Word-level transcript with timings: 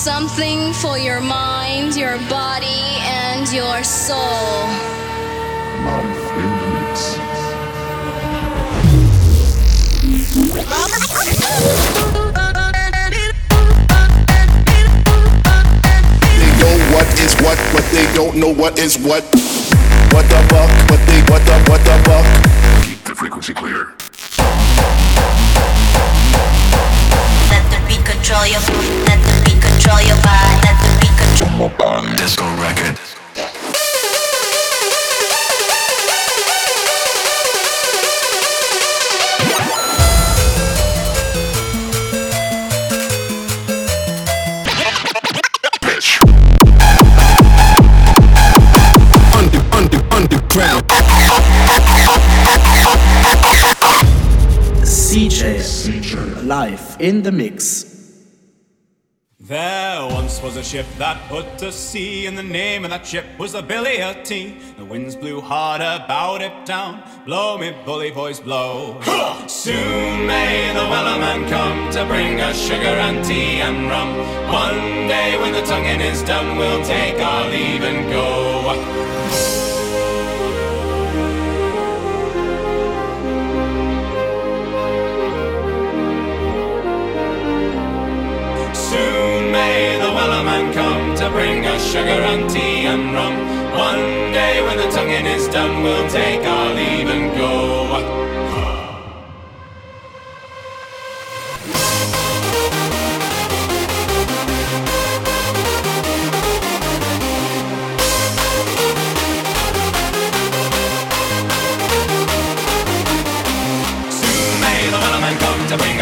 something 0.00 0.72
for 0.72 0.96
your 0.96 1.20
mind, 1.20 1.94
your 1.94 2.16
body, 2.30 2.80
and 3.04 3.52
your 3.52 3.84
soul. 3.84 4.64
Life 5.84 6.38
in 6.40 6.50
the. 6.56 6.70
They 16.40 16.50
know 16.56 16.76
what 16.96 17.08
is 17.20 17.34
what, 17.42 17.58
but 17.74 17.84
they 17.92 18.10
don't 18.14 18.36
know 18.36 18.54
what 18.54 18.78
is 18.78 18.96
what. 18.96 19.22
What 20.14 20.24
the 20.32 20.40
fuck? 20.48 20.70
What 20.88 21.00
they 21.06 21.20
what 21.28 21.44
the 21.44 21.56
what 21.68 21.84
the 21.84 21.96
fuck? 22.08 22.24
Keep 22.86 23.04
the 23.04 23.14
frequency 23.14 23.52
clear. 23.52 23.92
Let 27.52 27.64
the 27.68 27.78
beat 27.86 28.02
control 28.06 28.46
your 28.46 28.60
Let 29.04 29.20
the 29.20 29.42
beat 29.44 29.49
control 29.80 30.06
your 30.06 30.16
body. 30.22 30.60
Let 30.62 30.76
the 30.82 30.90
beat 31.00 31.16
control 31.18 31.56
Disco 32.16 32.44
record. 32.60 32.98
Pitch. 45.80 46.20
Under 49.34 49.62
under 49.74 50.00
underground. 50.14 50.84
CJ 54.84 55.60
live 56.42 56.96
in 57.00 57.22
the 57.22 57.32
mix. 57.32 57.89
There 59.50 60.06
once 60.06 60.40
was 60.40 60.56
a 60.56 60.62
ship 60.62 60.86
that 60.98 61.28
put 61.28 61.58
to 61.58 61.72
sea, 61.72 62.26
and 62.26 62.38
the 62.38 62.42
name 62.44 62.84
of 62.84 62.90
that 62.90 63.04
ship 63.04 63.24
was 63.36 63.50
the 63.50 63.62
Billy 63.62 63.98
Tea. 64.22 64.56
The 64.78 64.84
winds 64.84 65.16
blew 65.16 65.40
hard 65.40 65.80
about 65.80 66.40
it 66.40 66.64
down. 66.64 67.02
Blow 67.26 67.58
me, 67.58 67.74
bully 67.84 68.12
boys, 68.12 68.38
blow. 68.38 69.00
Soon 69.48 70.28
may 70.28 70.72
the 70.72 70.86
wellerman 70.86 71.50
come 71.50 71.90
to 71.90 72.04
bring 72.04 72.40
us 72.40 72.60
sugar 72.62 72.94
and 73.08 73.24
tea 73.24 73.60
and 73.60 73.90
rum. 73.90 74.18
One 74.52 75.08
day 75.08 75.36
when 75.40 75.52
the 75.52 75.62
tonguing 75.62 76.00
is 76.00 76.22
done, 76.22 76.56
we'll 76.56 76.84
take 76.84 77.18
our 77.18 77.50
leave 77.50 77.82
and 77.82 78.08
go. 78.08 79.49
May 89.80 89.96
the 89.96 90.12
wellerman 90.12 90.74
come 90.74 91.14
to 91.14 91.30
bring 91.30 91.64
us 91.64 91.82
sugar 91.90 92.20
and 92.32 92.50
tea 92.50 92.84
and 92.84 93.14
rum. 93.14 93.34
One 93.72 94.30
day 94.30 94.60
when 94.62 94.76
the 94.76 94.90
tonguing 94.94 95.24
is 95.24 95.48
done, 95.48 95.82
we'll 95.82 96.06
take 96.10 96.44
our 96.44 96.74
leave 96.74 97.08
and 97.08 97.34
go. 97.34 97.78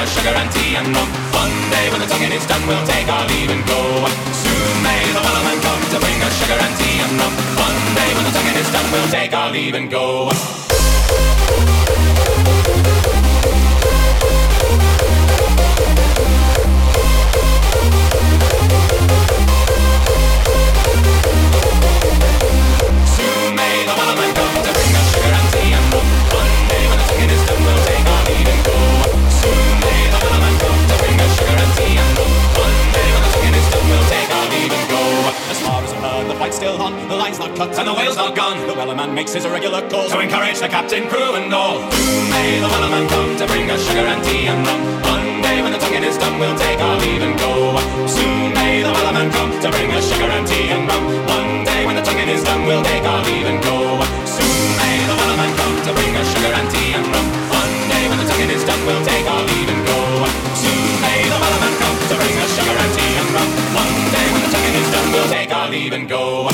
Sugar 0.08 0.28
and 0.28 0.50
tea 0.52 0.74
and 0.74 0.96
rum. 0.96 1.27
One 1.69 1.77
day 1.77 1.91
when 1.91 2.00
the 2.00 2.06
tonguing 2.06 2.33
is 2.33 2.47
done, 2.47 2.66
we'll 2.66 2.86
take 2.86 3.08
our 3.08 3.28
leave 3.28 3.50
and 3.50 3.61
go. 3.66 4.06
Soon 4.33 4.83
may 4.83 5.05
the 5.12 5.20
wellerman 5.20 5.61
come 5.61 5.83
to 5.92 6.00
bring 6.00 6.16
us 6.22 6.33
sugar 6.41 6.56
and 6.56 6.74
tea 6.80 6.96
and 7.05 7.12
rum. 7.20 7.34
One 7.61 7.95
day 7.95 8.08
when 8.14 8.24
the 8.24 8.30
tonguing 8.30 8.56
is 8.56 8.73
done, 8.73 8.90
we'll 8.90 9.11
take 9.11 9.34
our 9.34 9.51
leave 9.51 9.74
and 9.74 9.90
go. 9.90 10.30
On, 36.88 37.08
the 37.08 37.16
line's 37.16 37.38
not 37.38 37.54
cut, 37.56 37.76
and 37.78 37.86
the 37.86 37.94
whale's 37.94 38.16
not 38.16 38.34
gone. 38.34 38.56
The 38.66 38.74
wellerman 38.74 39.14
makes 39.14 39.32
his 39.32 39.44
irregular 39.44 39.82
calls 39.88 40.12
to 40.12 40.20
encourage 40.20 40.58
the 40.60 40.68
captain, 40.68 41.08
crew, 41.08 41.34
and 41.36 41.52
all. 41.52 41.78
Soon 41.90 42.30
may 42.30 42.60
the 42.60 42.68
wellerman 42.68 43.08
come 43.08 43.36
to 43.36 43.46
bring 43.46 43.70
us 43.70 43.80
sugar 43.86 44.06
and 44.06 44.22
tea 44.24 44.46
and 44.46 44.66
rum. 44.66 44.80
One 45.02 45.42
day 45.42 45.62
when 45.62 45.72
the 45.72 45.78
tonguing 45.78 46.04
is 46.04 46.16
done, 46.18 46.38
we'll 46.38 46.56
take 46.56 46.80
our 46.80 46.96
leave 47.00 47.22
and 47.22 47.38
go. 47.38 47.76
Soon 48.06 48.54
may 48.54 48.82
the 48.82 48.92
wellerman 48.92 49.30
come 49.32 49.52
to 49.60 49.68
bring 49.70 49.90
us 49.92 50.04
sugar 50.10 50.30
and 50.30 50.46
tea 50.46 50.68
and 50.74 50.88
rum. 50.88 51.04
One 51.26 51.64
day 51.64 51.86
when 51.86 51.96
the 51.96 52.02
tonguing 52.02 52.28
is 52.28 52.42
done, 52.44 52.64
we'll 52.66 52.84
take 52.84 53.05
our 53.05 53.22
leave 53.24 53.46
and 53.46 53.60
go. 53.62 53.76
Soon 54.24 54.64
may 54.80 54.96
the 55.08 55.14
wellerman 55.18 55.52
come 55.60 55.76
to 55.86 55.90
bring 55.92 56.12
us 56.16 56.26
sugar 56.32 56.52
and 56.58 56.68
tea 56.72 56.90
and 56.96 57.06
rum. 57.06 57.26
One 57.52 57.74
day 57.92 58.05
when 58.08 58.18
the 58.18 58.26
tonguing 58.30 58.50
is 58.50 58.64
done, 58.64 58.82
we'll 58.86 59.05
take 59.05 59.26
our 59.26 59.42
leave 59.44 59.68
and 59.68 59.76
go. 59.76 59.77
And 65.86 66.08
go. 66.08 66.48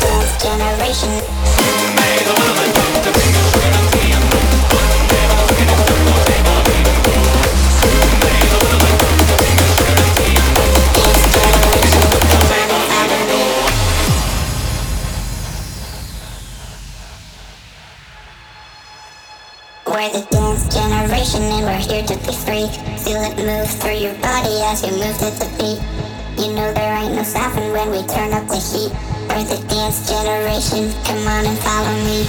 Dance 0.00 0.42
generation. 0.42 1.37
To 22.08 22.16
be 22.24 22.32
free. 22.32 22.66
Feel 23.04 23.20
it 23.20 23.36
move 23.36 23.68
through 23.68 23.92
your 23.92 24.14
body 24.14 24.62
as 24.64 24.82
you 24.82 24.92
move 24.92 25.12
to 25.18 25.28
the 25.28 25.44
beat. 25.58 25.78
You 26.42 26.54
know 26.54 26.72
there 26.72 26.96
ain't 26.96 27.14
no 27.14 27.22
stopping 27.22 27.70
when 27.70 27.90
we 27.90 28.00
turn 28.06 28.32
up 28.32 28.48
the 28.48 28.56
heat. 28.56 28.90
We're 29.28 29.44
the 29.44 29.62
dance 29.68 30.08
generation. 30.08 30.90
Come 31.04 31.26
on 31.28 31.44
and 31.44 31.58
follow 31.58 31.92
me. 32.08 32.24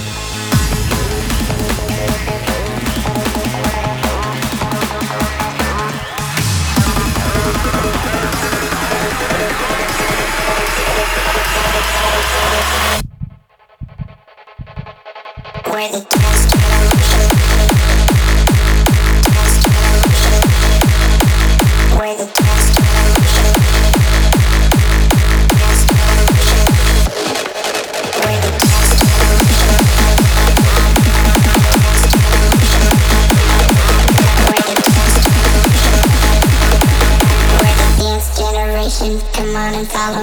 We're 15.72 15.88
the 15.88 16.04
dance 16.04 16.52
generation. 16.52 17.49
Come 39.40 39.56
on 39.56 39.74
and 39.74 39.88
follow 39.88 40.19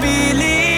believe? 0.00 0.69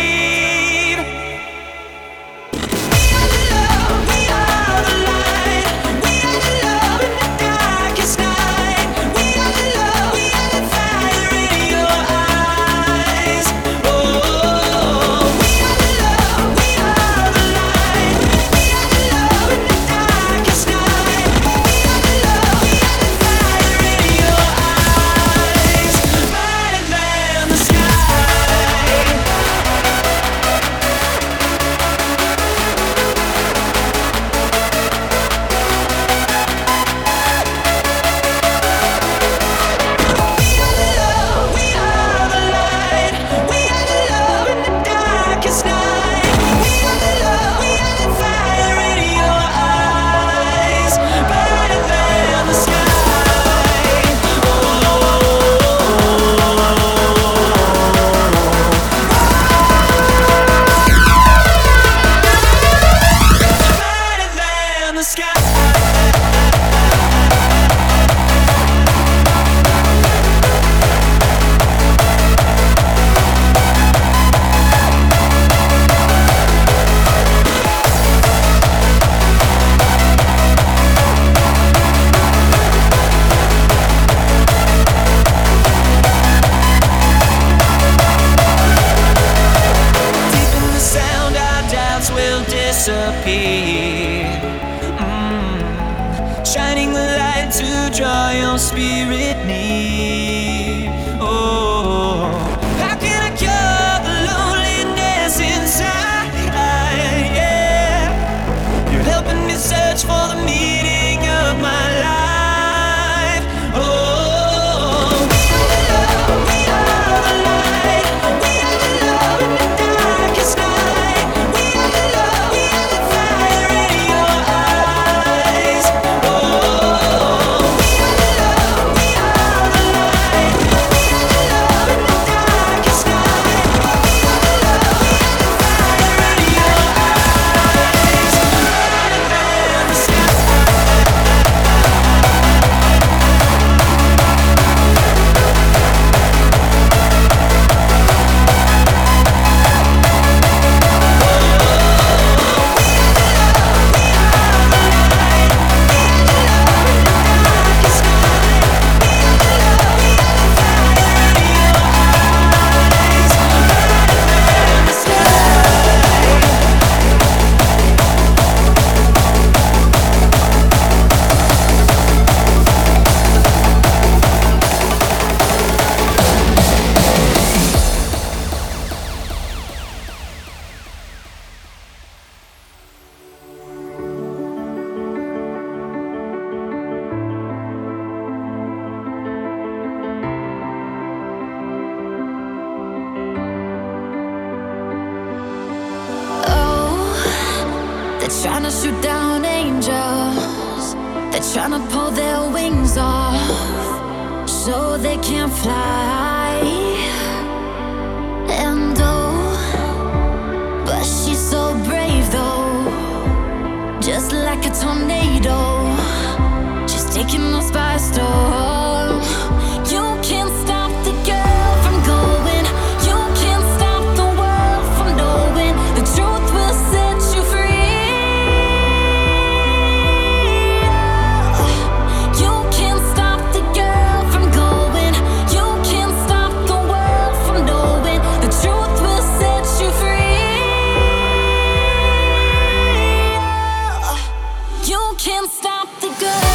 good 246.22 246.51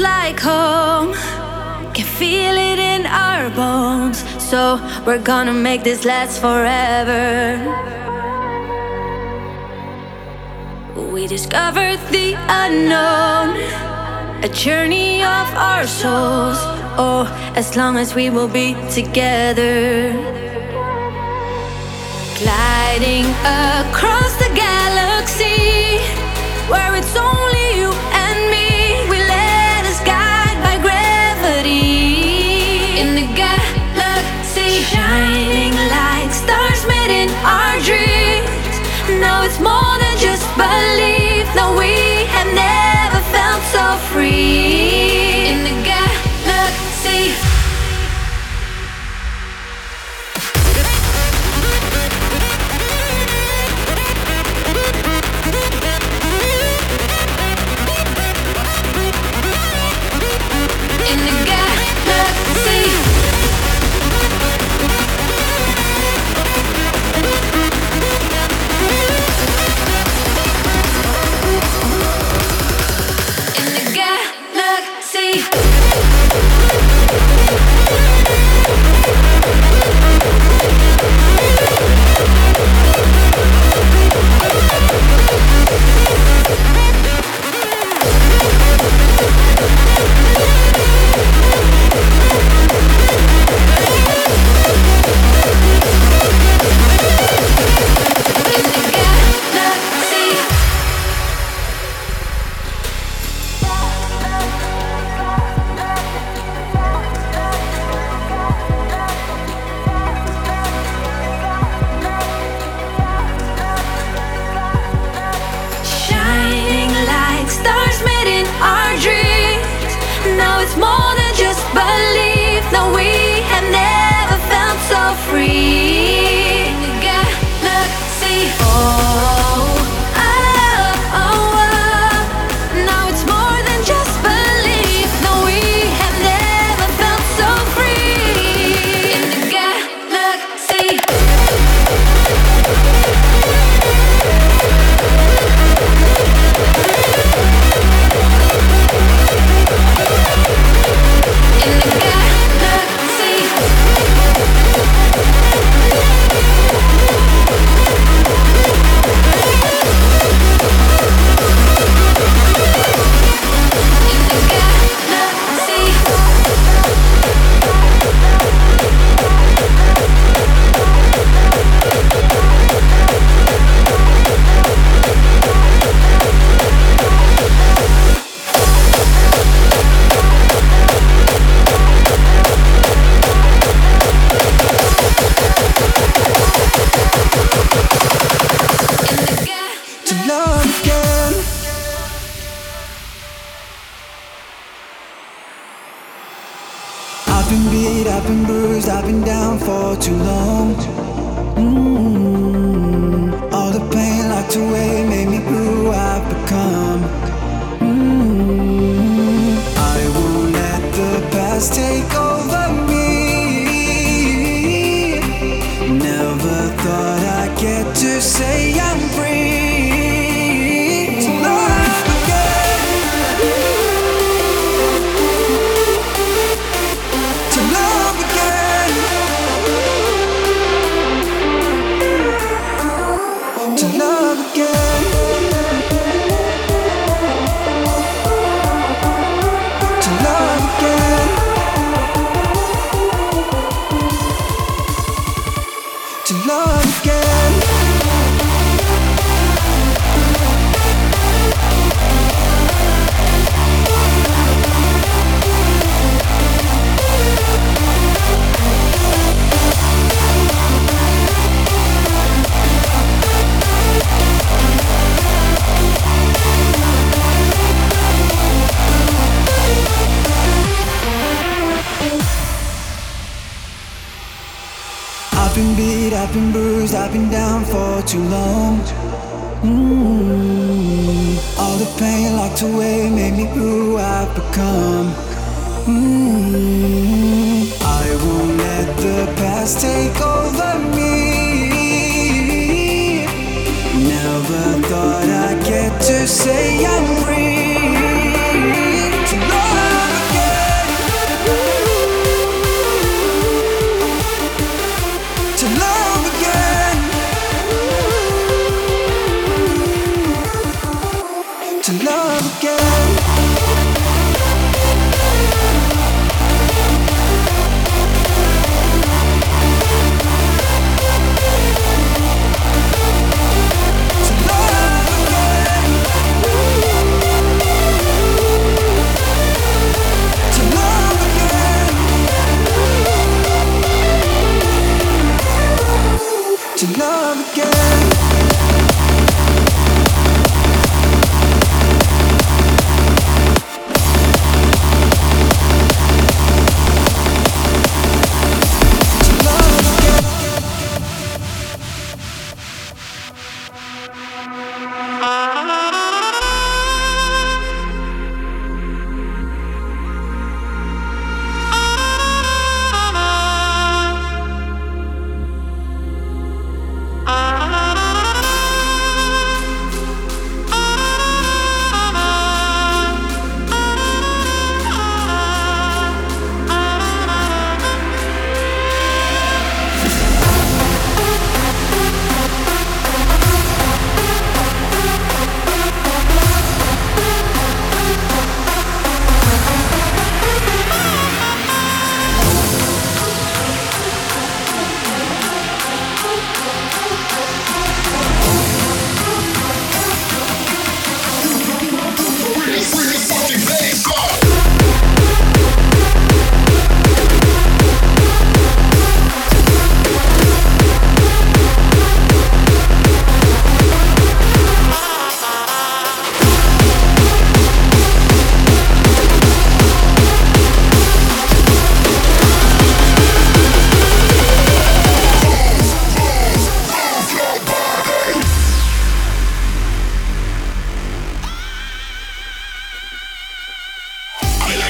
like 0.00 0.38
home. 0.40 1.12
Can 1.94 2.04
feel 2.04 2.56
it 2.56 2.78
in 2.78 3.06
our 3.06 3.50
bones. 3.50 4.24
So 4.38 4.80
we're 5.06 5.22
gonna 5.22 5.52
make 5.52 5.82
this 5.82 6.04
last 6.04 6.40
forever. 6.40 7.26
We 11.12 11.26
discovered 11.26 11.98
the 12.10 12.34
unknown, 12.64 13.56
a 14.44 14.48
journey 14.48 15.22
of 15.22 15.46
our 15.54 15.86
souls. 15.86 16.58
Oh, 17.00 17.24
as 17.56 17.76
long 17.76 17.96
as 17.96 18.14
we 18.14 18.30
will 18.30 18.48
be 18.48 18.74
together. 18.90 20.12
Gliding 22.40 23.26
across 23.86 24.32
the 24.44 24.50
galaxy, 24.54 25.98
where 26.70 26.94
it's 26.94 27.16
only 27.16 27.47
now 39.38 39.44
it's 39.44 39.60
more 39.60 39.98
than 39.98 40.16
just 40.18 40.46
belief. 40.56 41.46
No, 41.54 41.76
we 41.78 42.24
have 42.34 42.50
never 42.54 43.20
felt 43.30 43.62
so 43.62 43.96
free. 44.12 45.17
I've 198.18 198.26
been 198.26 198.44
bruised, 198.46 198.88
I've 198.88 199.06
been 199.06 199.20
down 199.20 199.60
for 199.60 199.94
too 200.02 200.16
long. 200.16 200.74
Mm-hmm. 201.54 202.27
I've 276.28 276.34
been 276.34 276.52
bruised, 276.52 276.94
I've 276.94 277.10
been 277.10 277.30
down 277.30 277.64
for 277.64 278.02
too 278.02 278.22
long. 278.22 278.80
Mm-hmm. 279.64 281.38
All 281.58 281.78
the 281.78 281.86
pain 281.98 282.36
locked 282.36 282.60
away 282.60 283.08
made 283.08 283.32
me 283.32 283.46
who 283.46 283.96
I've 283.96 284.34
become. 284.34 285.14
Mm-hmm. 285.88 287.72
I 287.82 288.14
won't 288.22 288.58
let 288.58 288.96
the 288.98 289.26
past 289.40 289.80
take 289.80 290.17
to 311.88 312.04
love 312.04 312.58
again. 312.58 312.87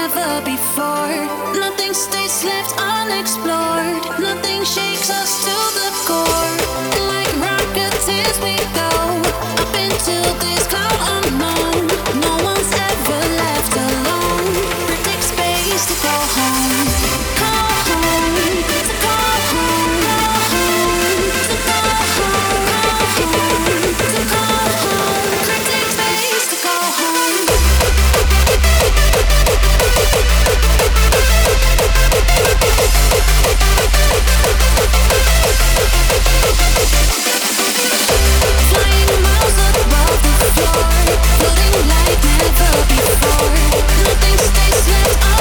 Never 0.00 0.40
before. 0.44 1.16
Nothing 1.64 1.92
stays 1.92 2.42
left 2.44 2.72
unexplored, 2.78 4.02
nothing 4.18 4.64
shakes 4.64 5.10
stays 44.90 45.39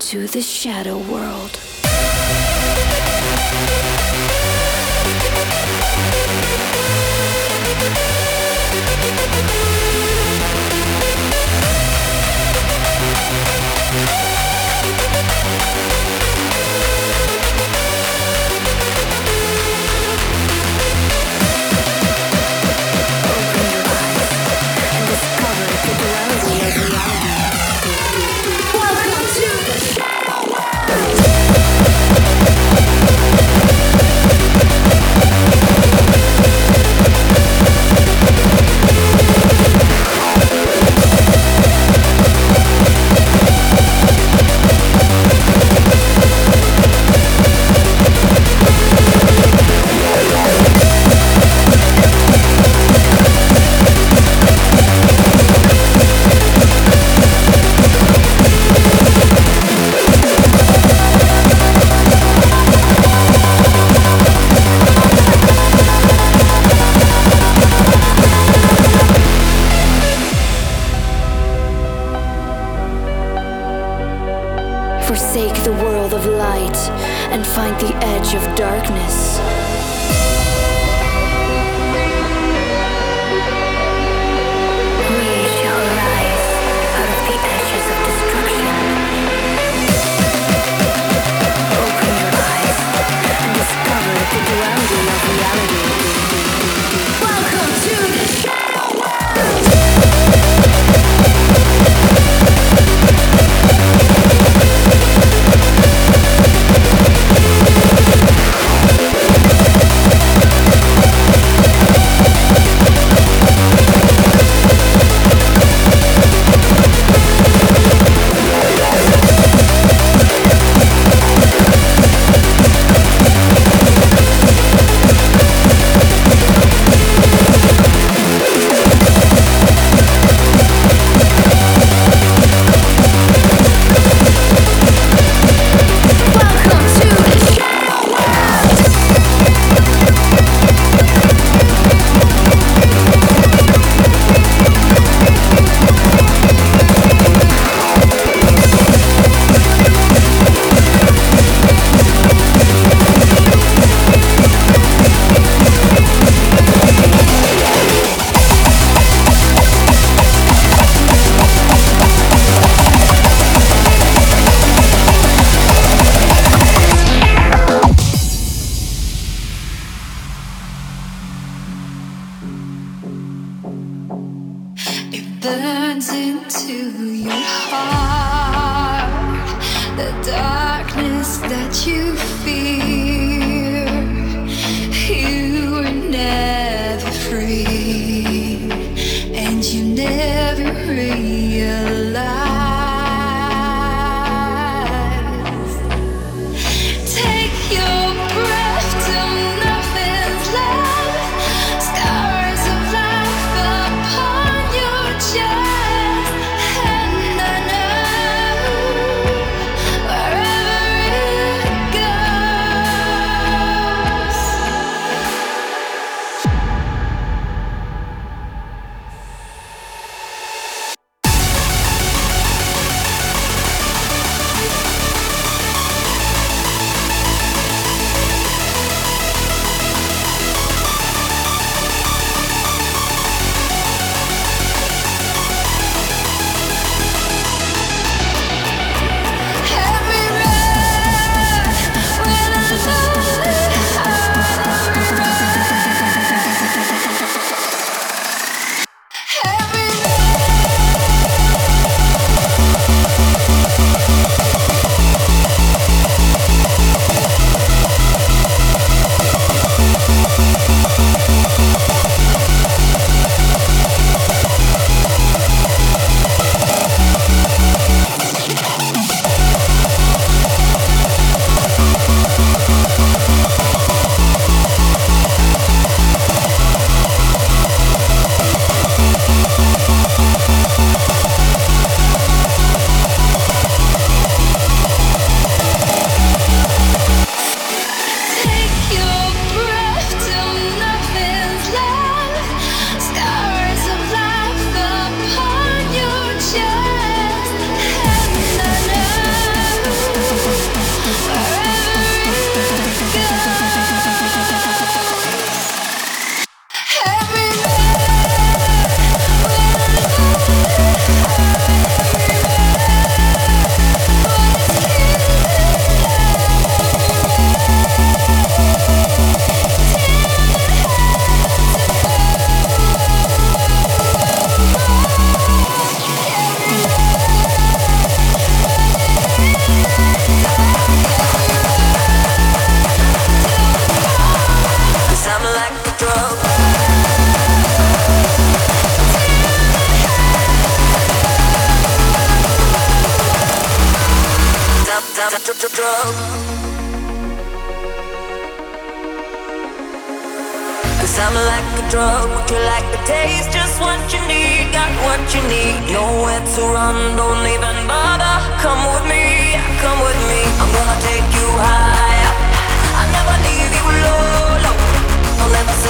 into 0.00 0.26
the 0.28 0.40
shadow 0.40 0.96
world. 0.96 1.60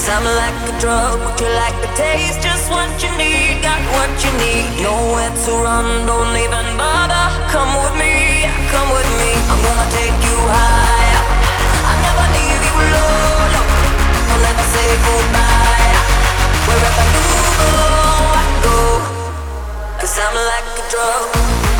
Cause 0.00 0.16
I'm 0.16 0.24
like 0.24 0.56
a 0.64 0.80
drug, 0.80 1.20
would 1.20 1.38
you 1.38 1.52
like 1.60 1.76
the 1.84 1.92
taste? 1.92 2.40
Just 2.40 2.70
what 2.70 2.88
you 3.04 3.12
need, 3.20 3.60
got 3.60 3.76
what 3.92 4.08
you 4.24 4.32
need. 4.40 4.80
Nowhere 4.80 5.28
to 5.28 5.52
run, 5.60 6.06
don't 6.08 6.32
even 6.40 6.66
bother. 6.80 7.28
Come 7.52 7.68
with 7.76 7.92
me, 8.00 8.48
come 8.72 8.88
with 8.96 9.10
me. 9.20 9.28
I'm 9.44 9.60
gonna 9.60 9.88
take 9.92 10.16
you 10.24 10.36
higher. 10.56 11.20
I'll 11.84 12.00
never 12.00 12.26
leave 12.32 12.62
you 12.64 12.76
low. 12.96 13.44
I'll 14.32 14.40
never 14.40 14.64
say 14.72 14.88
goodbye. 15.04 15.92
Wherever 16.64 17.04
you 17.20 17.28
go, 17.60 17.72
I 18.40 18.46
go. 18.64 18.80
Cause 20.00 20.16
I'm 20.16 20.32
like 20.32 20.80
a 20.80 20.84
drug. 20.88 21.79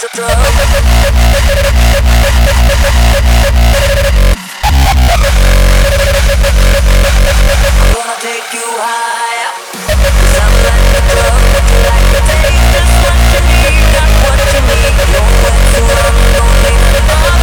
what 0.00 0.16
you 13.32 13.40
need, 13.44 13.76
got 13.92 14.08
what 14.24 14.40
you 14.40 14.60
need. 14.64 14.96
Nowhere 15.12 15.56
to 15.74 15.80
run, 15.84 16.14
don't 16.32 16.64
even 16.64 17.04
bother. 17.08 17.20
Come 17.20 17.39